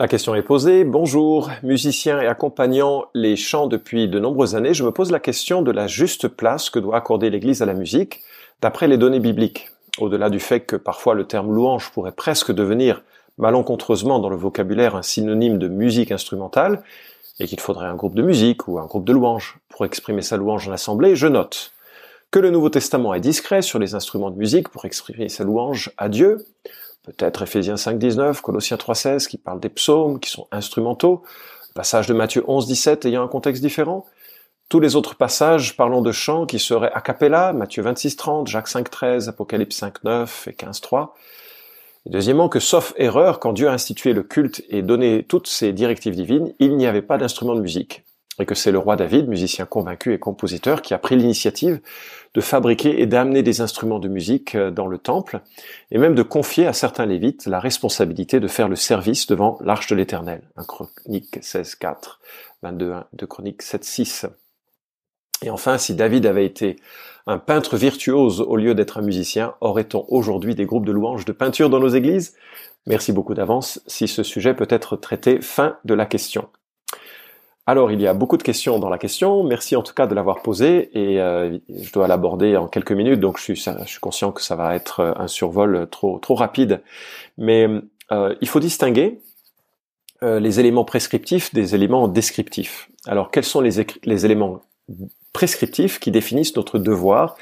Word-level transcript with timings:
La 0.00 0.08
question 0.08 0.34
est 0.34 0.40
posée. 0.40 0.84
Bonjour, 0.84 1.50
musicien 1.62 2.22
et 2.22 2.26
accompagnant 2.26 3.04
les 3.12 3.36
chants 3.36 3.66
depuis 3.66 4.08
de 4.08 4.18
nombreuses 4.18 4.56
années, 4.56 4.72
je 4.72 4.82
me 4.82 4.92
pose 4.92 5.10
la 5.10 5.20
question 5.20 5.60
de 5.60 5.70
la 5.70 5.88
juste 5.88 6.26
place 6.26 6.70
que 6.70 6.78
doit 6.78 6.96
accorder 6.96 7.28
l'Église 7.28 7.60
à 7.60 7.66
la 7.66 7.74
musique, 7.74 8.22
d'après 8.62 8.88
les 8.88 8.96
données 8.96 9.20
bibliques. 9.20 9.68
Au-delà 9.98 10.30
du 10.30 10.40
fait 10.40 10.60
que 10.60 10.76
parfois 10.76 11.14
le 11.14 11.26
terme 11.26 11.54
louange 11.54 11.90
pourrait 11.92 12.12
presque 12.12 12.50
devenir 12.50 13.02
malencontreusement 13.36 14.20
dans 14.20 14.30
le 14.30 14.36
vocabulaire 14.36 14.96
un 14.96 15.02
synonyme 15.02 15.58
de 15.58 15.68
musique 15.68 16.12
instrumentale, 16.12 16.82
et 17.38 17.46
qu'il 17.46 17.60
faudrait 17.60 17.88
un 17.88 17.94
groupe 17.94 18.14
de 18.14 18.22
musique 18.22 18.68
ou 18.68 18.78
un 18.78 18.86
groupe 18.86 19.04
de 19.04 19.12
louanges 19.12 19.58
pour 19.68 19.84
exprimer 19.84 20.22
sa 20.22 20.38
louange 20.38 20.66
en 20.66 20.72
assemblée, 20.72 21.14
je 21.14 21.26
note 21.26 21.72
que 22.30 22.38
le 22.38 22.48
Nouveau 22.48 22.70
Testament 22.70 23.12
est 23.12 23.20
discret 23.20 23.60
sur 23.60 23.78
les 23.78 23.94
instruments 23.94 24.30
de 24.30 24.38
musique 24.38 24.70
pour 24.70 24.86
exprimer 24.86 25.28
sa 25.28 25.44
louange 25.44 25.92
à 25.98 26.08
Dieu, 26.08 26.46
peut-être 27.02 27.42
Ephésiens 27.42 27.74
5.19, 27.74 28.40
Colossiens 28.40 28.76
3.16 28.76 29.28
qui 29.28 29.38
parlent 29.38 29.60
des 29.60 29.68
psaumes, 29.68 30.20
qui 30.20 30.30
sont 30.30 30.46
instrumentaux, 30.52 31.22
le 31.70 31.74
passage 31.74 32.06
de 32.06 32.14
Matthieu 32.14 32.42
11.17 32.42 33.06
ayant 33.06 33.22
un 33.22 33.28
contexte 33.28 33.62
différent, 33.62 34.06
tous 34.68 34.80
les 34.80 34.94
autres 34.94 35.16
passages 35.16 35.76
parlant 35.76 36.00
de 36.00 36.12
chants 36.12 36.46
qui 36.46 36.58
seraient 36.58 36.92
a 36.92 37.00
cappella, 37.00 37.52
Matthieu 37.52 37.82
26.30, 37.82 38.46
Jacques 38.46 38.68
5.13, 38.68 39.28
Apocalypse 39.28 39.82
5.9 39.82 40.48
et 40.48 40.52
15.3. 40.52 41.10
Et 42.06 42.10
deuxièmement, 42.10 42.48
que 42.48 42.60
sauf 42.60 42.94
erreur, 42.96 43.40
quand 43.40 43.52
Dieu 43.52 43.68
a 43.68 43.72
institué 43.72 44.12
le 44.12 44.22
culte 44.22 44.62
et 44.68 44.82
donné 44.82 45.24
toutes 45.24 45.48
ses 45.48 45.72
directives 45.72 46.14
divines, 46.14 46.54
il 46.60 46.76
n'y 46.76 46.86
avait 46.86 47.02
pas 47.02 47.18
d'instrument 47.18 47.54
de 47.54 47.60
musique 47.60 48.04
et 48.40 48.46
que 48.46 48.54
c'est 48.54 48.72
le 48.72 48.78
roi 48.78 48.96
David, 48.96 49.28
musicien 49.28 49.66
convaincu 49.66 50.12
et 50.12 50.18
compositeur, 50.18 50.82
qui 50.82 50.94
a 50.94 50.98
pris 50.98 51.16
l'initiative 51.16 51.80
de 52.34 52.40
fabriquer 52.40 53.00
et 53.00 53.06
d'amener 53.06 53.42
des 53.42 53.60
instruments 53.60 53.98
de 53.98 54.08
musique 54.08 54.54
euh, 54.54 54.70
dans 54.70 54.86
le 54.86 54.98
temple, 54.98 55.40
et 55.90 55.98
même 55.98 56.14
de 56.14 56.22
confier 56.22 56.66
à 56.66 56.72
certains 56.72 57.06
lévites 57.06 57.46
la 57.46 57.60
responsabilité 57.60 58.40
de 58.40 58.48
faire 58.48 58.68
le 58.68 58.76
service 58.76 59.26
devant 59.26 59.58
l'arche 59.60 59.88
de 59.88 59.96
l'Éternel. 59.96 60.42
1 60.56 60.64
Chronique 60.64 61.38
16, 61.40 61.74
4, 61.74 62.20
22, 62.62 62.92
1, 62.92 63.06
2 63.12 63.26
Chronique 63.26 63.62
7, 63.62 63.84
6. 63.84 64.26
Et 65.42 65.50
enfin, 65.50 65.78
si 65.78 65.94
David 65.94 66.26
avait 66.26 66.44
été 66.44 66.76
un 67.26 67.38
peintre 67.38 67.76
virtuose 67.76 68.40
au 68.40 68.56
lieu 68.56 68.74
d'être 68.74 68.98
un 68.98 69.02
musicien, 69.02 69.54
aurait-on 69.60 70.04
aujourd'hui 70.08 70.54
des 70.54 70.66
groupes 70.66 70.86
de 70.86 70.92
louanges 70.92 71.24
de 71.24 71.32
peinture 71.32 71.70
dans 71.70 71.80
nos 71.80 71.88
églises? 71.88 72.34
Merci 72.86 73.12
beaucoup 73.12 73.34
d'avance 73.34 73.82
si 73.86 74.08
ce 74.08 74.22
sujet 74.22 74.54
peut 74.54 74.68
être 74.70 74.96
traité. 74.96 75.40
Fin 75.40 75.76
de 75.84 75.94
la 75.94 76.06
question. 76.06 76.48
Alors, 77.70 77.92
il 77.92 78.00
y 78.00 78.08
a 78.08 78.14
beaucoup 78.14 78.36
de 78.36 78.42
questions 78.42 78.80
dans 78.80 78.88
la 78.88 78.98
question. 78.98 79.44
Merci 79.44 79.76
en 79.76 79.82
tout 79.84 79.94
cas 79.94 80.08
de 80.08 80.14
l'avoir 80.16 80.42
posée 80.42 80.90
et 80.92 81.20
euh, 81.20 81.56
je 81.68 81.92
dois 81.92 82.08
l'aborder 82.08 82.56
en 82.56 82.66
quelques 82.66 82.90
minutes, 82.90 83.20
donc 83.20 83.38
je 83.38 83.54
suis, 83.54 84.00
conscient 84.00 84.32
que 84.32 84.42
ça 84.42 84.56
va 84.56 84.74
être 84.74 85.14
un 85.16 85.28
survol 85.28 85.86
trop, 85.88 86.18
trop 86.18 86.34
rapide. 86.34 86.82
Mais 87.38 87.68
euh, 88.10 88.34
il 88.40 88.48
faut 88.48 88.58
distinguer 88.58 89.20
euh, 90.24 90.40
les 90.40 90.58
éléments 90.58 90.84
prescriptifs 90.84 91.54
des 91.54 91.76
éléments 91.76 92.08
descriptifs. 92.08 92.90
Alors, 93.06 93.30
quels 93.30 93.44
sont 93.44 93.60
les 93.60 94.26
éléments 94.26 94.62
prescriptifs 95.32 96.00
qui 96.00 96.10
définissent 96.10 96.56
notre 96.56 96.76
devoir 96.76 97.36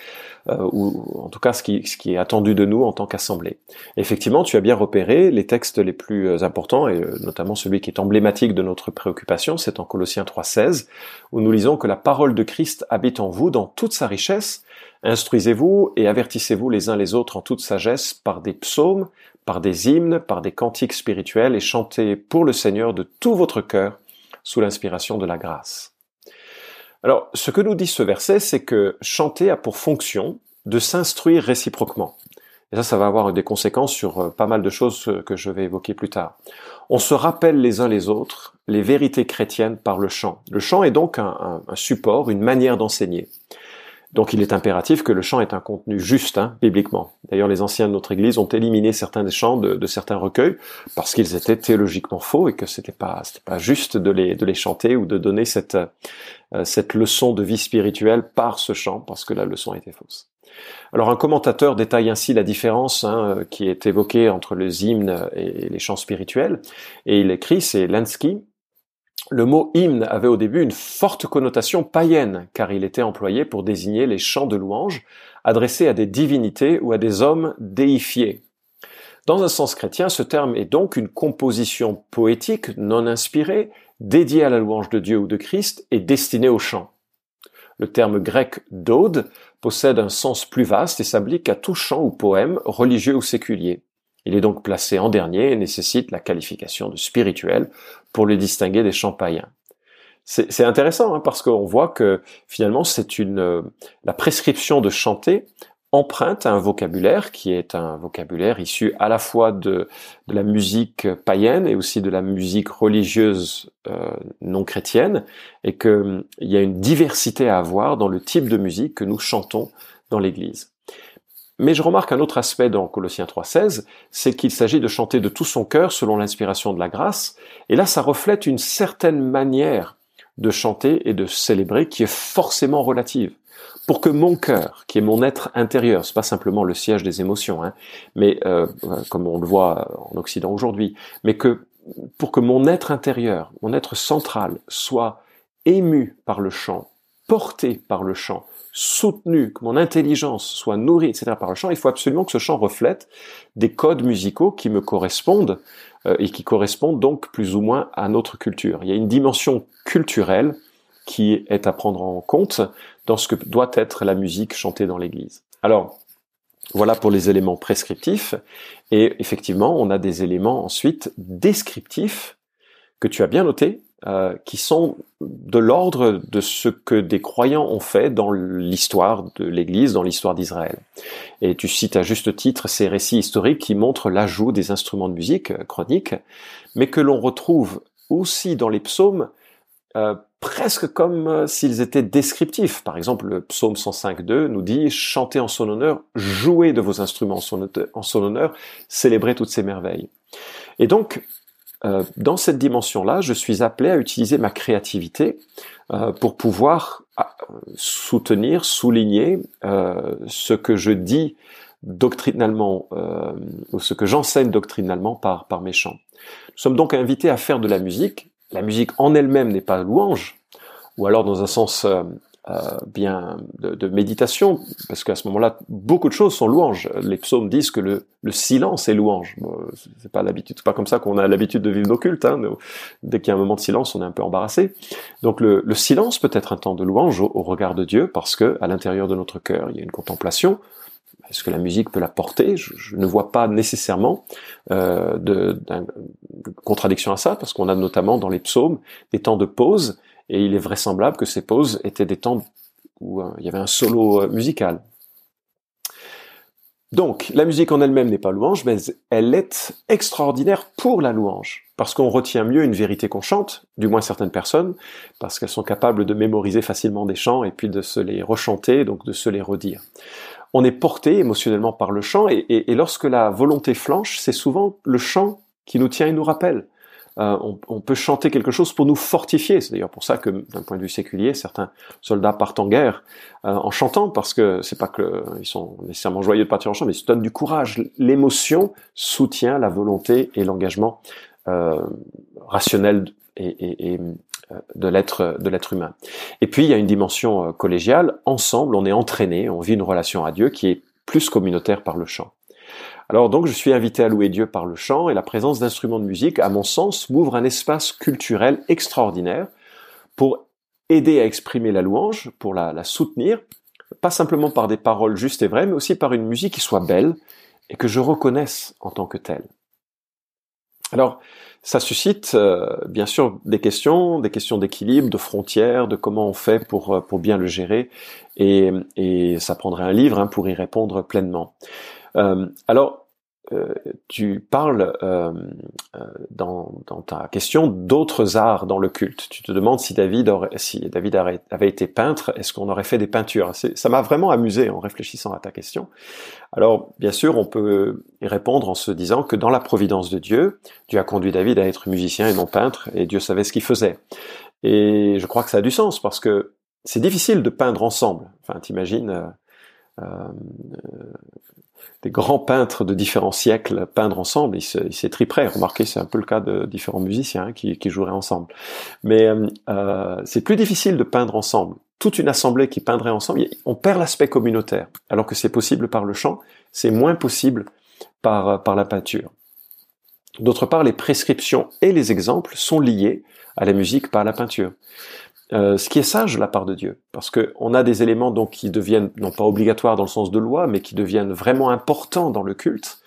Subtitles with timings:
[0.50, 3.06] euh, ou en tout cas ce qui, ce qui est attendu de nous en tant
[3.06, 3.58] qu'assemblée.
[3.96, 7.80] Effectivement, tu as bien repéré les textes les plus euh, importants, et euh, notamment celui
[7.80, 10.86] qui est emblématique de notre préoccupation, c'est en Colossiens 3.16,
[11.32, 14.64] où nous lisons que la parole de Christ habite en vous dans toute sa richesse.
[15.02, 19.08] Instruisez-vous et avertissez-vous les uns les autres en toute sagesse par des psaumes,
[19.44, 23.60] par des hymnes, par des cantiques spirituels, et chantez pour le Seigneur de tout votre
[23.60, 23.98] cœur
[24.42, 25.97] sous l'inspiration de la grâce.
[27.02, 31.45] Alors, ce que nous dit ce verset, c'est que chanter a pour fonction de s'instruire
[31.45, 32.17] réciproquement.
[32.73, 35.50] Et ça, ça va avoir des conséquences sur euh, pas mal de choses que je
[35.50, 36.36] vais évoquer plus tard.
[36.90, 40.42] On se rappelle les uns les autres les vérités chrétiennes par le chant.
[40.50, 43.28] Le chant est donc un support, une manière d'enseigner.
[44.14, 47.13] Donc il est impératif que le chant ait un contenu juste, hein, bibliquement.
[47.30, 50.57] D'ailleurs, les anciens de notre Église ont éliminé certains des chants de, certains recueils
[50.96, 54.55] parce qu'ils étaient théologiquement faux et que c'était pas pas juste de les de les
[54.55, 55.77] chanter ou de donner cette
[56.55, 60.30] euh, cette leçon de vie spirituelle par ce chant parce que la leçon était fausse.
[60.92, 65.68] Alors un commentateur détaille ainsi la différence hein, qui est évoquée entre les hymnes et
[65.68, 66.61] les chants spirituels
[67.05, 68.42] et il écrit c'est Lansky
[69.30, 73.62] le mot hymne avait au début une forte connotation païenne, car il était employé pour
[73.62, 75.05] désigner les chants de louange
[75.44, 78.42] adressés à des divinités ou à des hommes déifiés.
[79.27, 84.48] Dans un sens chrétien, ce terme est donc une composition poétique non inspirée, dédiée à
[84.48, 86.92] la louange de Dieu ou de Christ et destinée au chant.
[87.78, 89.30] Le terme grec d'ode
[89.61, 93.83] possède un sens plus vaste et s'applique à tout chant ou poème, religieux ou séculier.
[94.28, 97.70] Il est donc placé en dernier et nécessite la qualification de spirituel
[98.12, 99.48] pour le distinguer des chants païens.
[100.24, 103.62] C'est intéressant hein, parce qu'on voit que finalement c'est une euh,
[104.05, 105.46] la prescription de chanter
[105.92, 109.88] emprunte un vocabulaire qui est un vocabulaire issu à la fois de,
[110.27, 114.11] la musique païenne et aussi de la musique religieuse euh,
[114.42, 115.24] non chrétienne
[115.64, 119.05] et qu'il hum, y a une diversité à avoir dans le type de musique que
[119.05, 119.70] nous chantons
[120.11, 120.74] dans l'Église.
[121.58, 125.29] Mais je remarque un autre aspect dans Colossiens 3.16, c'est qu'il s'agit de chanter de
[125.29, 127.36] tout son cœur selon l'inspiration de la grâce,
[127.69, 129.97] et là ça reflète une certaine manière
[130.38, 133.32] de chanter et de célébrer qui est forcément relative.
[133.88, 137.20] Pour que mon cœur, qui est mon être intérieur, c'est pas simplement le siège des
[137.20, 137.75] émotions, hein,
[138.14, 138.67] mais euh,
[139.08, 140.94] comme on le voit en Occident aujourd'hui,
[141.25, 141.67] mais que
[142.19, 145.23] pour que mon être intérieur, mon être central, soit
[145.64, 146.88] ému par le chant,
[147.28, 151.32] porté par le chant, soutenu, que mon intelligence soit nourrie, etc.
[151.38, 153.08] par le chant, il faut absolument que ce chant reflète
[153.55, 155.61] des codes musicaux qui me correspondent
[156.06, 158.81] euh, et qui correspondent donc plus ou moins à notre culture.
[158.82, 160.56] Il y a une dimension culturelle
[161.06, 162.61] qui est à prendre en compte
[163.06, 165.43] dans ce que doit être la musique chantée dans l'église.
[165.62, 165.99] Alors,
[166.75, 168.35] voilà pour les éléments prescriptifs.
[168.91, 172.37] Et effectivement, on a des éléments ensuite descriptifs
[173.00, 177.67] que tu as bien notés, euh, qui sont de l'ordre de ce que des croyants
[177.67, 180.79] ont fait dans l'histoire de l'Église, dans l'histoire d'Israël.
[181.43, 185.15] Et tu cites à juste titre ces récits historiques qui montrent l'ajout des instruments de
[185.15, 186.15] musique euh, chroniques,
[186.75, 189.29] mais que l'on retrouve aussi dans les psaumes
[189.97, 192.83] euh, presque comme euh, s'ils étaient descriptifs.
[192.85, 197.41] Par exemple, le psaume 105.2 nous dit «Chantez en son honneur, jouez de vos instruments
[197.94, 198.55] en son, honneur,
[198.89, 200.09] célébrez toutes ces merveilles».
[200.79, 201.25] Et donc,
[201.85, 205.39] euh, dans cette dimension-là, je suis appelé à utiliser ma créativité
[205.93, 207.37] euh, pour pouvoir ah,
[207.77, 211.37] soutenir, souligner euh, ce que je dis
[211.85, 212.89] doctrinalement
[213.73, 215.97] ou ce que j'enseigne doctrinalement par, par mes chants.
[216.49, 218.33] Nous sommes donc invités à faire de la musique.
[218.51, 220.41] La musique en elle-même n'est pas louange,
[220.97, 221.87] ou alors dans un sens
[222.50, 226.89] euh, bien de, de, méditation, parce qu'à ce moment-là, beaucoup de choses sont louanges.
[227.03, 229.35] Les psaumes disent que le, le silence est louange.
[229.39, 229.55] Bon,
[229.99, 232.00] c'est pas l'habitude, c'est pas comme ça qu'on a l'habitude de vivre nos.
[232.25, 232.56] Hein.
[233.03, 234.73] Dès qu'il y a un moment de silence, on est un peu embarrassé.
[235.23, 238.35] Donc le, le silence peut être un temps de louange au, regard de Dieu, parce
[238.35, 240.59] que à l'intérieur de notre cœur, il y a une contemplation.
[241.29, 242.56] Est-ce que la musique peut la porter?
[242.56, 244.25] Je, je, ne vois pas nécessairement
[244.71, 248.79] euh, de, de contradiction à ça, parce qu'on a notamment dans les psaumes
[249.12, 249.99] des temps de pause
[250.29, 252.45] et il est vraisemblable que ces pauses étaient des temps
[253.01, 254.81] où euh, il y avait un solo euh, musical.
[256.91, 258.77] Donc, la musique en elle-même n'est pas louange, mais
[259.11, 263.89] elle est extraordinaire pour la louange, parce qu'on retient mieux une vérité qu'on chante, du
[263.89, 264.75] moins certaines personnes,
[265.21, 268.87] parce qu'elles sont capables de mémoriser facilement des chants et puis de se les rechanter,
[268.87, 269.83] donc de se les redire.
[270.55, 274.79] On est porté émotionnellement par le chant, et, et lorsque la volonté flanche, c'est souvent
[274.85, 276.67] le chant qui nous tient et nous rappelle.
[277.19, 277.37] Euh,
[277.67, 279.61] on, peut chanter quelque chose pour nous fortifier.
[279.61, 281.70] C'est d'ailleurs pour ça que, d'un point de vue séculier, certains
[282.00, 283.03] soldats partent en guerre
[283.44, 286.75] euh, en chantant, parce que c'est pas que ils sont nécessairement joyeux de partir en
[286.75, 287.82] chant, mais ils se donnent du courage.
[287.99, 291.00] L'émotion soutient la volonté et l'engagement
[291.49, 291.82] euh,
[292.47, 293.06] rationnel
[293.37, 293.99] et,
[294.75, 295.94] de l'être de l'être humain.
[296.41, 298.19] Et puis il y a une dimension collégiale.
[298.25, 301.97] Ensemble, on est entraîné, on vit une relation à Dieu qui est plus communautaire par
[301.97, 302.32] le chant.
[303.09, 305.99] Alors donc je suis invité à louer Dieu par le chant et la présence d'instruments
[305.99, 309.49] de musique, à mon sens, m'ouvre un espace culturel extraordinaire
[310.15, 310.47] pour
[310.89, 313.41] aider à exprimer la louange, pour la, soutenir,
[314.01, 316.85] pas simplement par des paroles justes et vraies, mais aussi par une musique qui soit
[316.85, 317.15] belle
[317.71, 319.45] et que je reconnaisse en tant que telle.
[320.93, 321.21] Alors,
[321.63, 326.33] ça suscite euh, bien sûr des questions, des questions d'équilibre, de frontières, de comment on
[326.33, 327.91] fait pour, euh, bien le gérer,
[328.37, 331.55] et, et ça prendrait un livre hein, pour y répondre pleinement.
[332.19, 333.06] Euh, alors,
[333.53, 333.73] euh,
[334.09, 335.32] tu parles euh,
[336.31, 339.29] dans, ta question d'autres arts dans le culte.
[339.31, 342.99] Tu te demandes si David, aurait, si David avait été peintre, est-ce qu'on aurait fait
[342.99, 343.53] des peintures?
[343.55, 345.88] Ça m'a vraiment amusé en réfléchissant à ta question.
[346.53, 350.19] Alors, bien sûr, on peut y répondre en se disant que dans la providence de
[350.19, 353.53] Dieu, Dieu a conduit David à être musicien et non peintre, et Dieu savait ce
[353.53, 353.99] qu'il faisait.
[354.62, 356.55] Et je crois que ça a du sens parce que
[356.85, 358.31] c'est difficile de peindre ensemble.
[358.43, 359.32] Enfin, t'imagines.
[359.99, 360.29] Euh,
[362.03, 365.49] des grands peintres de différents siècles peindre ensemble, ils s'étriperaient.
[365.49, 368.47] Remarquez, c'est un peu le cas de différents musiciens hein, qui, qui, joueraient ensemble.
[369.03, 371.77] Mais euh, euh, c'est plus difficile de peindre ensemble.
[371.99, 374.87] Toute une assemblée qui peindrait ensemble, on perd l'aspect communautaire.
[375.11, 376.39] Alors que c'est possible par le chant,
[376.71, 377.65] c'est moins possible
[378.23, 379.33] par, par la peinture.
[380.39, 383.25] D'autre part, les prescriptions et les exemples sont liés
[383.56, 384.73] à la musique par la peinture.
[385.53, 388.03] Euh, ce qui est sage de la part de Dieu, parce que on a des
[388.03, 391.33] éléments donc qui deviennent non pas obligatoires dans le sens de loi, mais qui deviennent
[391.33, 392.99] vraiment importants dans le culte,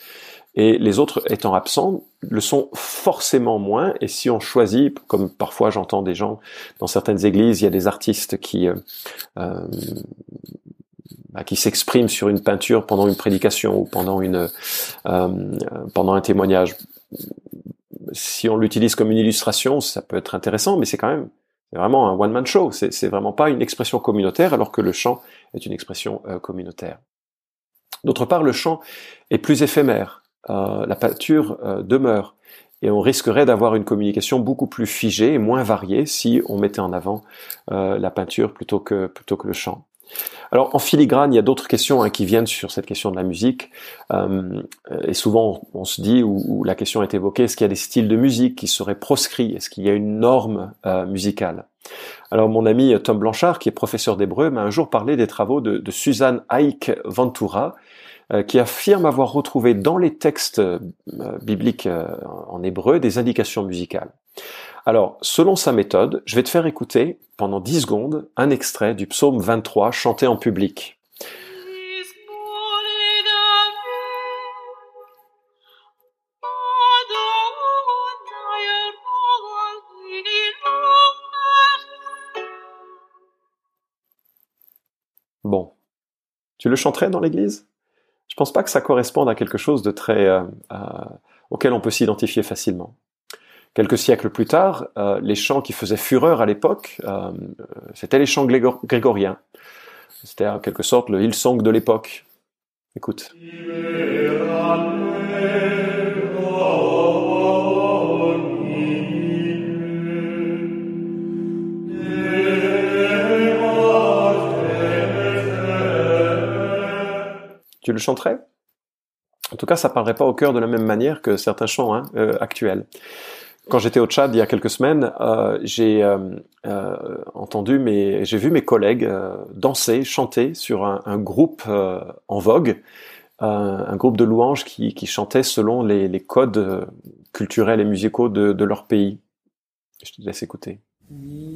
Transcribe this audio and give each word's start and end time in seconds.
et 0.55 0.77
les 0.77 0.99
autres 0.99 1.23
étant 1.31 1.53
absents 1.53 2.03
le 2.21 2.41
sont 2.41 2.69
forcément 2.73 3.57
moins. 3.57 3.93
Et 4.01 4.07
si 4.07 4.29
on 4.29 4.39
choisit, 4.39 4.97
comme 5.07 5.29
parfois 5.29 5.69
j'entends 5.69 6.01
des 6.01 6.15
gens 6.15 6.39
dans 6.79 6.87
certaines 6.87 7.25
églises, 7.25 7.61
il 7.61 7.65
y 7.65 7.67
a 7.67 7.71
des 7.71 7.87
artistes 7.87 8.37
qui 8.39 8.67
euh, 8.67 8.75
euh 9.37 9.67
bah, 11.31 11.45
qui 11.45 11.55
s'expriment 11.55 12.09
sur 12.09 12.27
une 12.27 12.41
peinture 12.41 12.85
pendant 12.85 13.07
une 13.07 13.15
prédication 13.15 13.79
ou 13.79 13.85
pendant 13.85 14.19
une 14.19 14.49
euh, 15.07 15.57
pendant 15.93 16.13
un 16.13 16.19
témoignage. 16.19 16.75
Si 18.11 18.49
on 18.49 18.57
l'utilise 18.57 18.95
comme 18.95 19.11
une 19.11 19.17
illustration, 19.17 19.79
ça 19.79 20.01
peut 20.01 20.17
être 20.17 20.35
intéressant, 20.35 20.75
mais 20.75 20.85
c'est 20.85 20.97
quand 20.97 21.07
même 21.07 21.29
c'est 21.71 21.79
vraiment 21.79 22.09
un 22.09 22.17
one-man 22.17 22.45
show. 22.45 22.71
C'est 22.71 23.07
vraiment 23.07 23.31
pas 23.31 23.49
une 23.49 23.61
expression 23.61 23.99
communautaire, 23.99 24.53
alors 24.53 24.71
que 24.71 24.81
le 24.81 24.91
chant 24.91 25.21
est 25.53 25.65
une 25.65 25.71
expression 25.71 26.21
euh, 26.27 26.39
communautaire. 26.39 26.99
D'autre 28.03 28.25
part, 28.25 28.43
le 28.43 28.51
chant 28.51 28.81
est 29.29 29.37
plus 29.37 29.63
éphémère. 29.63 30.23
Euh, 30.49 30.85
la 30.85 30.95
peinture 30.95 31.57
euh, 31.63 31.81
demeure. 31.81 32.35
Et 32.81 32.89
on 32.89 32.99
risquerait 32.99 33.45
d'avoir 33.45 33.75
une 33.75 33.85
communication 33.85 34.39
beaucoup 34.39 34.65
plus 34.65 34.87
figée 34.87 35.33
et 35.33 35.37
moins 35.37 35.61
variée 35.61 36.07
si 36.07 36.41
on 36.47 36.57
mettait 36.57 36.79
en 36.79 36.93
avant 36.93 37.21
la 37.67 38.09
peinture 38.09 38.55
plutôt 38.55 38.79
que, 38.79 39.05
plutôt 39.05 39.37
que 39.37 39.45
le 39.45 39.53
chant. 39.53 39.85
Alors 40.51 40.75
en 40.75 40.79
filigrane, 40.79 41.33
il 41.33 41.37
y 41.37 41.39
a 41.39 41.43
d'autres 41.43 41.67
questions 41.67 42.03
hein, 42.03 42.09
qui 42.09 42.25
viennent 42.25 42.47
sur 42.47 42.71
cette 42.71 42.85
question 42.85 43.11
de 43.11 43.15
la 43.15 43.23
musique. 43.23 43.71
Euh, 44.11 44.61
et 45.07 45.13
souvent, 45.13 45.61
on 45.73 45.85
se 45.85 46.01
dit, 46.01 46.23
ou, 46.23 46.63
la 46.63 46.75
question 46.75 47.01
est 47.03 47.13
évoquée, 47.13 47.43
est-ce 47.43 47.55
qu'il 47.55 47.63
y 47.63 47.65
a 47.65 47.69
des 47.69 47.75
styles 47.75 48.07
de 48.07 48.15
musique 48.17 48.57
qui 48.57 48.67
seraient 48.67 48.99
proscrits? 48.99 49.55
Est-ce 49.55 49.69
qu'il 49.69 49.85
y 49.85 49.89
a 49.89 49.93
une 49.93 50.19
norme 50.19 50.73
euh, 50.85 51.05
musicale? 51.05 51.65
Alors 52.29 52.47
mon 52.49 52.65
ami 52.65 52.93
Tom 53.01 53.17
Blanchard, 53.17 53.59
qui 53.59 53.69
est 53.69 53.71
professeur 53.71 54.17
d'hébreu, 54.17 54.49
m'a 54.49 54.61
un 54.61 54.69
jour 54.69 54.89
parlé 54.89 55.15
des 55.15 55.27
travaux 55.27 55.61
de, 55.61 55.77
de 55.77 55.91
Suzanne 55.91 56.43
Haïk 56.49 56.91
Ventura, 57.05 57.75
euh, 58.33 58.43
qui 58.43 58.59
affirme 58.59 59.05
avoir 59.05 59.31
retrouvé 59.31 59.73
dans 59.73 59.97
les 59.97 60.17
textes 60.17 60.61
bibliques 61.41 61.89
en 62.47 62.61
hébreu 62.61 62.99
des 62.99 63.17
indications 63.17 63.63
musicales. 63.63 64.11
Alors, 64.85 65.17
selon 65.21 65.55
sa 65.55 65.71
méthode, 65.71 66.23
je 66.25 66.35
vais 66.35 66.43
te 66.43 66.49
faire 66.49 66.65
écouter 66.65 67.19
pendant 67.37 67.59
10 67.59 67.81
secondes 67.81 68.29
un 68.35 68.49
extrait 68.49 68.95
du 68.95 69.05
psaume 69.05 69.39
23 69.39 69.91
chanté 69.91 70.25
en 70.25 70.37
public. 70.37 70.97
Bon, 85.43 85.73
tu 86.57 86.69
le 86.69 86.75
chanterais 86.75 87.09
dans 87.09 87.19
l'église? 87.19 87.67
Je 88.27 88.35
pense 88.35 88.53
pas 88.53 88.63
que 88.63 88.69
ça 88.69 88.79
corresponde 88.81 89.27
à 89.27 89.35
quelque 89.35 89.57
chose 89.57 89.81
de 89.81 89.91
très 89.91 90.25
euh, 90.25 90.43
euh, 90.71 90.77
auquel 91.49 91.73
on 91.73 91.81
peut 91.81 91.91
s'identifier 91.91 92.43
facilement. 92.43 92.95
Quelques 93.73 93.97
siècles 93.97 94.29
plus 94.29 94.45
tard, 94.45 94.87
euh, 94.97 95.21
les 95.21 95.35
chants 95.35 95.61
qui 95.61 95.71
faisaient 95.71 95.95
fureur 95.95 96.41
à 96.41 96.45
l'époque, 96.45 96.99
euh, 97.05 97.31
c'était 97.93 98.19
les 98.19 98.25
chants 98.25 98.45
grégoriens. 98.45 99.37
C'était 100.23 100.47
en 100.47 100.59
quelque 100.59 100.83
sorte 100.83 101.09
le 101.09 101.21
Hillsong 101.23 101.61
de 101.61 101.69
l'époque. 101.71 102.25
Écoute. 102.97 103.33
Tu 117.83 117.93
le 117.93 117.97
chanterais? 117.97 118.37
En 119.51 119.57
tout 119.57 119.65
cas, 119.65 119.75
ça 119.75 119.89
parlerait 119.89 120.15
pas 120.15 120.25
au 120.25 120.33
cœur 120.33 120.53
de 120.53 120.59
la 120.59 120.67
même 120.67 120.85
manière 120.85 121.21
que 121.21 121.35
certains 121.35 121.65
chants 121.65 121.93
hein, 121.93 122.03
euh, 122.15 122.37
actuels. 122.39 122.85
Quand 123.71 123.79
j'étais 123.79 124.01
au 124.01 124.05
Tchad 124.05 124.35
il 124.35 124.37
y 124.37 124.41
a 124.41 124.47
quelques 124.47 124.69
semaines, 124.69 125.13
j'ai 125.63 126.05
entendu 127.33 127.79
mes, 127.79 128.25
j'ai 128.25 128.37
vu 128.37 128.51
mes 128.51 128.65
collègues 128.65 129.09
danser, 129.53 130.03
chanter 130.03 130.53
sur 130.55 130.83
un, 130.85 131.17
groupe 131.17 131.63
en 131.65 132.39
vogue 132.39 132.81
un 133.39 133.95
groupe 133.95 134.17
de 134.17 134.25
louanges 134.25 134.65
qui, 134.65 134.93
qui 134.93 135.07
chantait 135.07 135.41
selon 135.41 135.83
les, 135.83 136.19
codes 136.19 136.85
culturels 137.31 137.79
et 137.79 137.85
musicaux 137.85 138.27
de, 138.27 138.63
leur 138.65 138.87
pays. 138.87 139.19
Je 140.03 140.11
te 140.11 140.21
laisse 140.21 140.43
écouter. 140.43 140.81
Alors 141.09 141.50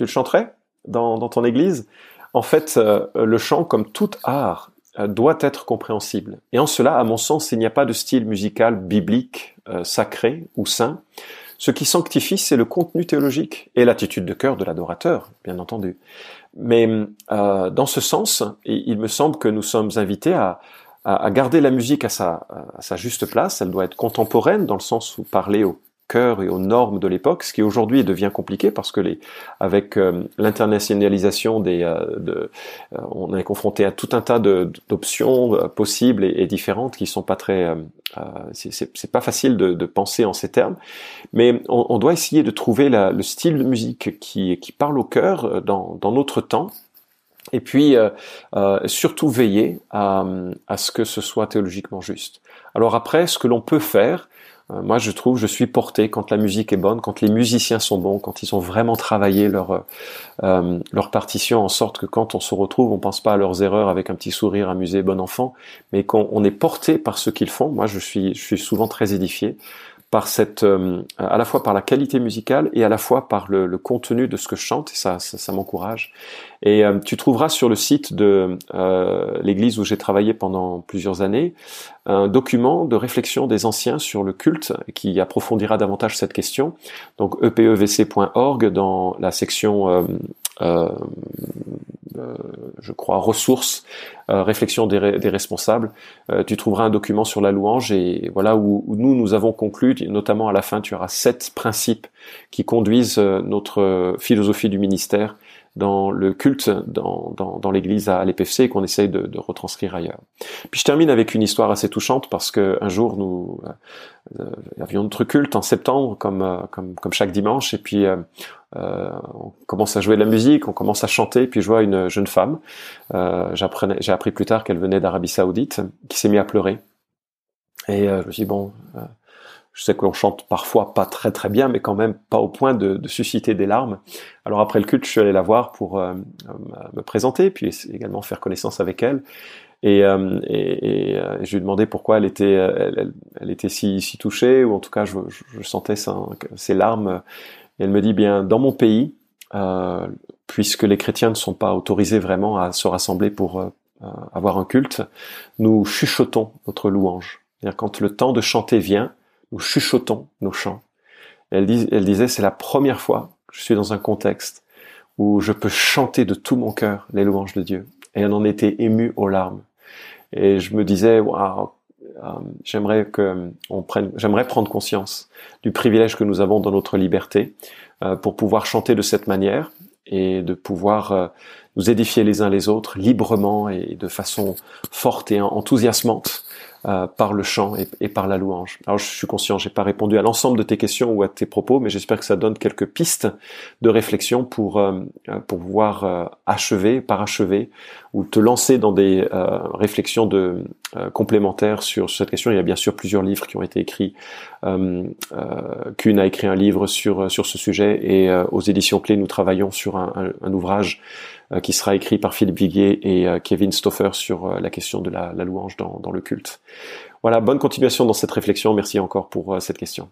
tu 0.00 0.04
le 0.04 0.08
chanterais 0.08 0.54
dans, 0.88 1.28
ton 1.28 1.44
église? 1.44 1.86
En 2.32 2.40
fait, 2.40 2.78
euh, 2.78 3.06
le 3.14 3.36
chant, 3.36 3.64
comme 3.64 3.92
tout 3.92 4.10
art, 4.24 4.70
euh, 4.98 5.06
doit 5.06 5.36
être 5.40 5.66
compréhensible. 5.66 6.40
Et 6.54 6.58
en 6.58 6.66
cela, 6.66 6.96
à 6.96 7.04
mon 7.04 7.18
sens, 7.18 7.52
il 7.52 7.58
n'y 7.58 7.66
a 7.66 7.70
pas 7.70 7.84
de 7.84 7.92
style 7.92 8.24
musical 8.24 8.76
biblique, 8.76 9.56
euh, 9.68 9.84
sacré 9.84 10.48
ou 10.56 10.64
saint. 10.64 11.02
Ce 11.58 11.70
qui 11.70 11.84
sanctifie, 11.84 12.38
c'est 12.38 12.56
le 12.56 12.64
contenu 12.64 13.04
théologique 13.04 13.70
et 13.74 13.84
l'attitude 13.84 14.24
de 14.24 14.32
cœur 14.32 14.56
de 14.56 14.64
l'adorateur, 14.64 15.28
bien 15.44 15.58
entendu. 15.58 15.98
Mais 16.56 16.88
dans 17.28 17.86
ce 17.86 18.00
sens, 18.00 18.42
il 18.64 18.98
me 18.98 19.06
semble 19.06 19.36
que 19.36 19.48
nous 19.48 19.62
sommes 19.62 19.90
invités 19.96 20.32
à, 20.32 20.60
à, 21.04 21.30
garder 21.30 21.60
la 21.60 21.70
musique 21.70 22.02
à 22.04 22.08
sa, 22.08 22.46
à 22.78 22.80
sa 22.80 22.96
juste 22.96 23.26
place. 23.26 23.60
Elle 23.60 23.70
doit 23.70 23.84
être 23.84 23.94
contemporaine 23.94 24.64
dans 24.64 24.74
le 24.74 24.80
sens 24.80 25.18
où 25.18 25.22
parler 25.22 25.62
au 25.62 25.78
cœur 26.10 26.42
et 26.42 26.48
aux 26.48 26.58
normes 26.58 26.98
de 26.98 27.06
l'époque, 27.06 27.44
ce 27.44 27.52
qui 27.52 27.62
aujourd'hui 27.62 28.02
devient 28.02 28.30
compliqué 28.32 28.72
parce 28.72 28.90
que 28.90 29.00
les, 29.00 29.20
avec 29.60 29.96
euh, 29.96 30.24
l'internationalisation 30.38 31.60
des, 31.60 31.82
euh, 31.82 32.18
de, 32.18 32.50
euh, 32.92 32.98
on 33.12 33.36
est 33.36 33.44
confronté 33.44 33.84
à 33.84 33.92
tout 33.92 34.08
un 34.12 34.20
tas 34.20 34.40
d'options 34.40 35.70
possibles 35.76 36.24
et, 36.24 36.46
différentes 36.46 36.96
qui 36.96 37.06
sont 37.06 37.22
pas 37.22 37.36
très, 37.36 37.76
c'est 38.52 39.12
pas 39.12 39.20
facile 39.20 39.56
de, 39.56 39.72
de, 39.72 39.86
penser 39.86 40.24
en 40.24 40.32
ces 40.32 40.50
termes, 40.50 40.74
mais 41.32 41.62
on, 41.68 41.86
on 41.90 41.98
doit 41.98 42.12
essayer 42.12 42.42
de 42.42 42.50
trouver 42.50 42.88
la, 42.88 43.12
le 43.12 43.22
style 43.22 43.56
de 43.56 43.62
musique 43.62 44.18
qui, 44.18 44.58
qui 44.58 44.72
parle 44.72 44.98
au 44.98 45.04
cœur 45.04 45.62
dans, 45.62 45.96
dans 46.00 46.10
notre 46.10 46.40
temps 46.40 46.70
et 47.52 47.60
puis 47.60 47.96
euh, 47.96 48.10
surtout 48.86 49.28
veiller 49.28 49.80
à, 49.90 50.24
à, 50.66 50.76
ce 50.76 50.90
que 50.90 51.04
ce 51.04 51.20
soit 51.20 51.46
théologiquement 51.46 52.00
juste. 52.00 52.40
Alors 52.74 52.94
après, 52.94 53.26
ce 53.26 53.38
que 53.38 53.48
l'on 53.48 53.60
peut 53.60 53.78
faire, 53.78 54.28
euh, 54.28 54.39
moi, 54.82 54.98
je 54.98 55.10
trouve, 55.10 55.38
je 55.38 55.46
suis 55.46 55.66
porté 55.66 56.10
quand 56.10 56.30
la 56.30 56.36
musique 56.36 56.72
est 56.72 56.76
bonne, 56.76 57.00
quand 57.00 57.20
les 57.20 57.30
musiciens 57.30 57.78
sont 57.78 57.98
bons, 57.98 58.18
quand 58.18 58.42
ils 58.42 58.54
ont 58.54 58.58
vraiment 58.58 58.96
travaillé 58.96 59.48
leur 59.48 59.70
euh, 59.72 59.78
euh, 60.42 61.02
partition 61.12 61.64
en 61.64 61.68
sorte 61.68 61.98
que 61.98 62.06
quand 62.06 62.34
on 62.34 62.40
se 62.40 62.54
retrouve, 62.54 62.92
on 62.92 62.98
pense 62.98 63.20
pas 63.20 63.32
à 63.32 63.36
leurs 63.36 63.62
erreurs 63.62 63.88
avec 63.88 64.10
un 64.10 64.14
petit 64.14 64.30
sourire 64.30 64.68
amusé, 64.68 65.02
bon 65.02 65.20
enfant, 65.20 65.54
mais 65.92 66.04
qu'on 66.04 66.44
est 66.44 66.50
porté 66.50 66.98
par 66.98 67.18
ce 67.18 67.30
qu'ils 67.30 67.50
font. 67.50 67.68
Moi, 67.68 67.86
je 67.86 67.98
suis 67.98 68.34
je 68.34 68.42
suis 68.42 68.58
souvent 68.58 68.88
très 68.88 69.12
édifié 69.12 69.56
par 70.10 70.26
cette, 70.26 70.64
euh, 70.64 71.02
à 71.18 71.38
la 71.38 71.44
fois 71.44 71.62
par 71.62 71.72
la 71.72 71.82
qualité 71.82 72.18
musicale 72.18 72.68
et 72.72 72.84
à 72.84 72.88
la 72.88 72.98
fois 72.98 73.28
par 73.28 73.48
le, 73.48 73.66
le 73.66 73.78
contenu 73.78 74.26
de 74.26 74.36
ce 74.36 74.48
que 74.48 74.56
je 74.56 74.62
chante, 74.62 74.90
et 74.90 74.96
ça, 74.96 75.18
ça, 75.20 75.38
ça 75.38 75.52
m'encourage. 75.52 76.12
Et 76.62 76.84
euh, 76.84 76.98
tu 76.98 77.16
trouveras 77.16 77.48
sur 77.48 77.68
le 77.68 77.74
site 77.74 78.12
de 78.12 78.58
euh, 78.74 79.38
l'église 79.42 79.78
où 79.78 79.84
j'ai 79.84 79.96
travaillé 79.96 80.34
pendant 80.34 80.80
plusieurs 80.80 81.22
années 81.22 81.54
un 82.06 82.28
document 82.28 82.84
de 82.84 82.96
réflexion 82.96 83.46
des 83.46 83.66
anciens 83.66 83.98
sur 83.98 84.24
le 84.24 84.32
culte 84.32 84.72
qui 84.94 85.20
approfondira 85.20 85.78
davantage 85.78 86.16
cette 86.16 86.32
question. 86.32 86.74
Donc 87.18 87.36
epevc.org 87.42 88.66
dans 88.66 89.16
la 89.20 89.30
section 89.30 89.88
euh, 89.88 90.02
je 92.82 92.92
crois, 92.92 93.16
ressources, 93.18 93.84
euh, 94.30 94.42
réflexion 94.42 94.86
des, 94.86 94.98
responsables. 94.98 95.90
tu 96.46 96.56
trouveras 96.56 96.84
un 96.84 96.90
document 96.90 97.24
sur 97.24 97.40
la 97.40 97.50
louange 97.50 97.92
et 97.92 98.30
voilà 98.32 98.56
où, 98.56 98.84
nous 98.96 99.14
nous 99.14 99.32
avons 99.34 99.52
conclu, 99.52 99.94
notamment 100.08 100.48
à 100.48 100.52
la 100.52 100.62
fin, 100.62 100.80
tu 100.80 100.94
auras 100.94 101.08
sept 101.08 101.52
principes 101.54 102.06
qui 102.50 102.64
conduisent 102.64 103.18
notre 103.18 104.16
philosophie 104.18 104.68
du 104.68 104.78
ministère 104.78 105.36
dans 105.76 106.10
le 106.10 106.32
culte 106.34 106.68
dans, 106.68 107.32
dans, 107.36 107.58
dans 107.58 107.70
l'Église 107.70 108.08
à 108.08 108.24
l'EPFC 108.24 108.64
et 108.64 108.68
qu'on 108.68 108.82
essaye 108.82 109.08
de, 109.08 109.20
de, 109.20 109.38
retranscrire 109.38 109.94
ailleurs. 109.94 110.18
Puis 110.70 110.80
je 110.80 110.84
termine 110.84 111.10
avec 111.10 111.34
une 111.34 111.42
histoire 111.42 111.70
assez 111.70 111.88
touchante 111.88 112.28
parce 112.28 112.50
que 112.50 112.76
un 112.80 112.88
jour 112.88 113.16
nous 113.16 113.60
euh, 114.38 114.50
avions 114.80 115.04
notre 115.04 115.24
culte 115.24 115.54
en 115.54 115.62
septembre 115.62 116.16
comme 116.18 116.42
euh, 116.42 116.58
comme, 116.70 116.94
comme 116.96 117.12
chaque 117.12 117.30
dimanche 117.30 117.72
et 117.72 117.78
puis 117.78 118.04
euh, 118.04 118.16
euh, 118.76 119.10
on 119.34 119.52
commence 119.66 119.96
à 119.96 120.00
jouer 120.00 120.16
de 120.16 120.24
la 120.24 120.28
musique, 120.28 120.66
on 120.68 120.72
commence 120.72 121.04
à 121.04 121.06
chanter, 121.06 121.46
puis 121.46 121.60
je 121.60 121.66
vois 121.66 121.82
une 121.82 122.08
jeune 122.08 122.26
femme. 122.26 122.60
Euh, 123.14 123.54
j'ai 123.54 124.12
appris 124.12 124.30
plus 124.32 124.46
tard 124.46 124.64
qu'elle 124.64 124.78
venait 124.78 125.00
d'Arabie 125.00 125.28
Saoudite, 125.28 125.80
qui 126.08 126.18
s'est 126.18 126.28
mise 126.28 126.40
à 126.40 126.44
pleurer. 126.44 126.78
Et 127.88 128.06
je 128.06 128.26
me 128.26 128.30
suis 128.30 128.42
dit 128.42 128.48
bon, 128.48 128.72
je 129.72 129.84
sais 129.84 129.94
qu'on 129.94 130.12
chante 130.12 130.46
parfois 130.48 130.94
pas 130.94 131.06
très 131.06 131.30
très 131.30 131.48
bien, 131.48 131.68
mais 131.68 131.80
quand 131.80 131.94
même 131.94 132.14
pas 132.28 132.38
au 132.38 132.48
point 132.48 132.74
de, 132.74 132.96
de 132.96 133.08
susciter 133.08 133.54
des 133.54 133.66
larmes. 133.66 133.98
Alors 134.44 134.60
après 134.60 134.80
le 134.80 134.84
culte, 134.84 135.04
je 135.04 135.10
suis 135.10 135.20
allé 135.20 135.32
la 135.32 135.42
voir 135.42 135.72
pour 135.72 135.98
euh, 135.98 136.14
me 136.92 137.02
présenter, 137.02 137.50
puis 137.50 137.70
également 137.92 138.22
faire 138.22 138.40
connaissance 138.40 138.80
avec 138.80 139.02
elle. 139.02 139.22
Et, 139.82 140.04
euh, 140.04 140.40
et, 140.44 141.12
et 141.12 141.18
euh, 141.18 141.38
je 141.42 141.52
lui 141.52 141.56
ai 141.58 141.60
demandé 141.60 141.86
pourquoi 141.86 142.18
elle 142.18 142.24
était, 142.24 142.52
elle, 142.52 143.14
elle 143.40 143.50
était 143.50 143.68
si, 143.68 144.00
si, 144.00 144.18
touchée, 144.18 144.64
ou 144.64 144.74
en 144.74 144.80
tout 144.80 144.90
cas 144.90 145.04
je, 145.04 145.18
je, 145.28 145.62
sentais 145.62 145.94
ses 145.96 146.74
larmes. 146.74 147.22
Et 147.78 147.84
elle 147.84 147.90
me 147.90 148.02
dit 148.02 148.12
bien, 148.12 148.42
dans 148.42 148.58
mon 148.58 148.72
pays, 148.72 149.14
puisque 150.46 150.82
les 150.82 150.98
chrétiens 150.98 151.30
ne 151.30 151.34
sont 151.34 151.54
pas 151.54 151.74
autorisés 151.74 152.18
vraiment 152.18 152.58
à 152.58 152.72
se 152.72 152.88
rassembler 152.88 153.30
pour 153.30 153.72
avoir 154.32 154.58
un 154.58 154.64
culte, 154.64 155.02
nous 155.58 155.84
chuchotons 155.84 156.52
notre 156.66 156.90
louange. 156.90 157.40
Quand 157.76 158.00
le 158.00 158.14
temps 158.14 158.32
de 158.32 158.40
chanter 158.40 158.78
vient, 158.78 159.12
nous 159.52 159.60
chuchotons 159.60 160.28
nos 160.40 160.52
chants. 160.52 160.82
elle, 161.50 161.70
elle 161.92 162.04
disait, 162.04 162.28
c'est 162.28 162.42
la 162.42 162.50
première 162.50 163.00
fois 163.00 163.30
que 163.46 163.56
je 163.56 163.62
suis 163.62 163.74
dans 163.74 163.92
un 163.92 163.98
contexte 163.98 164.64
où 165.18 165.40
je 165.40 165.52
peux 165.52 165.68
chanter 165.68 166.24
de 166.24 166.34
tout 166.34 166.56
mon 166.56 166.72
cœur 166.72 167.06
les 167.12 167.24
louanges 167.24 167.54
de 167.54 167.62
Dieu. 167.62 167.86
Et 168.14 168.22
elle 168.22 168.32
en 168.32 168.44
était 168.44 168.76
émue 168.78 169.12
aux 169.16 169.28
larmes. 169.28 169.62
Et 170.32 170.60
je 170.60 170.74
me 170.74 170.84
disais, 170.84 171.20
waouh, 171.20 171.70
euh, 172.22 172.28
j'aimerais 172.64 173.06
que 173.06 173.50
on 173.68 173.82
prenne, 173.82 174.12
j'aimerais 174.16 174.46
prendre 174.46 174.70
conscience 174.70 175.28
du 175.62 175.72
privilège 175.72 176.16
que 176.16 176.24
nous 176.24 176.40
avons 176.40 176.60
dans 176.60 176.70
notre 176.70 176.96
liberté 176.96 177.54
euh, 178.02 178.16
pour 178.16 178.36
pouvoir 178.36 178.66
chanter 178.66 178.94
de 178.94 179.02
cette 179.02 179.26
manière 179.26 179.70
et 180.06 180.42
de 180.42 180.54
pouvoir 180.54 181.12
euh, 181.12 181.28
nous 181.76 181.90
édifier 181.90 182.24
les 182.24 182.42
uns 182.42 182.48
les 182.48 182.68
autres 182.68 182.98
librement 182.98 183.68
et 183.68 183.94
de 183.94 184.08
façon 184.08 184.56
forte 184.90 185.30
et 185.32 185.40
enthousiasmante 185.40 186.44
euh, 186.86 187.06
par 187.06 187.32
le 187.32 187.42
chant 187.42 187.74
et, 188.00 188.08
par 188.08 188.26
la 188.26 188.38
louange. 188.38 188.78
Alors 188.86 188.98
je 188.98 189.04
suis 189.04 189.26
conscient, 189.26 189.58
j'ai 189.58 189.70
pas 189.70 189.82
répondu 189.82 190.16
à 190.16 190.22
l'ensemble 190.22 190.56
de 190.56 190.62
tes 190.62 190.76
questions 190.76 191.12
ou 191.12 191.22
à 191.22 191.28
tes 191.28 191.44
propos, 191.44 191.78
mais 191.78 191.90
j'espère 191.90 192.18
que 192.18 192.24
ça 192.24 192.36
donne 192.36 192.56
quelques 192.56 192.86
pistes 192.86 193.28
de 193.82 193.90
réflexion 193.90 194.44
pour 194.44 194.78
euh, 194.78 195.00
pour 195.46 195.58
pouvoir 195.58 196.04
euh, 196.04 196.24
achever, 196.46 197.00
parachever 197.00 197.70
ou 198.14 198.24
te 198.24 198.40
lancer 198.40 198.78
dans 198.78 198.90
des 198.90 199.24
réflexions 199.74 200.26
de 200.26 200.64
complémentaires 201.12 201.84
sur 201.84 202.10
cette 202.10 202.30
question. 202.30 202.50
Il 202.50 202.56
y 202.56 202.58
a 202.58 202.62
bien 202.62 202.74
sûr 202.74 202.96
plusieurs 202.96 203.22
livres 203.22 203.46
qui 203.46 203.56
ont 203.56 203.62
été 203.62 203.78
écrits. 203.78 204.14
Kuhn 204.62 206.18
a 206.18 206.26
écrit 206.26 206.48
un 206.48 206.56
livre 206.56 206.88
sur 206.88 207.30
sur 207.30 207.46
ce 207.46 207.56
sujet 207.56 208.00
et 208.02 208.28
aux 208.50 208.60
éditions 208.62 208.98
Clés 208.98 209.16
nous 209.16 209.28
travaillons 209.28 209.70
sur 209.70 209.96
un, 209.96 210.32
un, 210.42 210.52
ouvrage 210.52 211.00
euh, 211.00 211.39
qui 211.58 211.72
sera 211.72 211.96
écrit 211.96 212.18
par 212.18 212.34
Philippe 212.34 212.58
Viguier 212.58 213.00
et 213.02 213.26
euh, 213.26 213.40
Kevin 213.40 213.72
Stoffer 213.72 214.10
sur 214.12 214.46
euh, 214.46 214.60
la 214.60 214.70
question 214.70 215.00
de 215.00 215.10
la, 215.10 215.32
louange 215.32 215.76
dans 215.76 216.12
le 216.12 216.20
culte. 216.20 216.60
Voilà, 217.22 217.40
bonne 217.40 217.58
continuation 217.58 218.06
dans 218.06 218.12
cette 218.12 218.30
réflexion. 218.30 218.72
Merci 218.72 219.00
encore 219.00 219.28
pour 219.28 219.60
cette 219.60 219.78
question. 219.78 220.08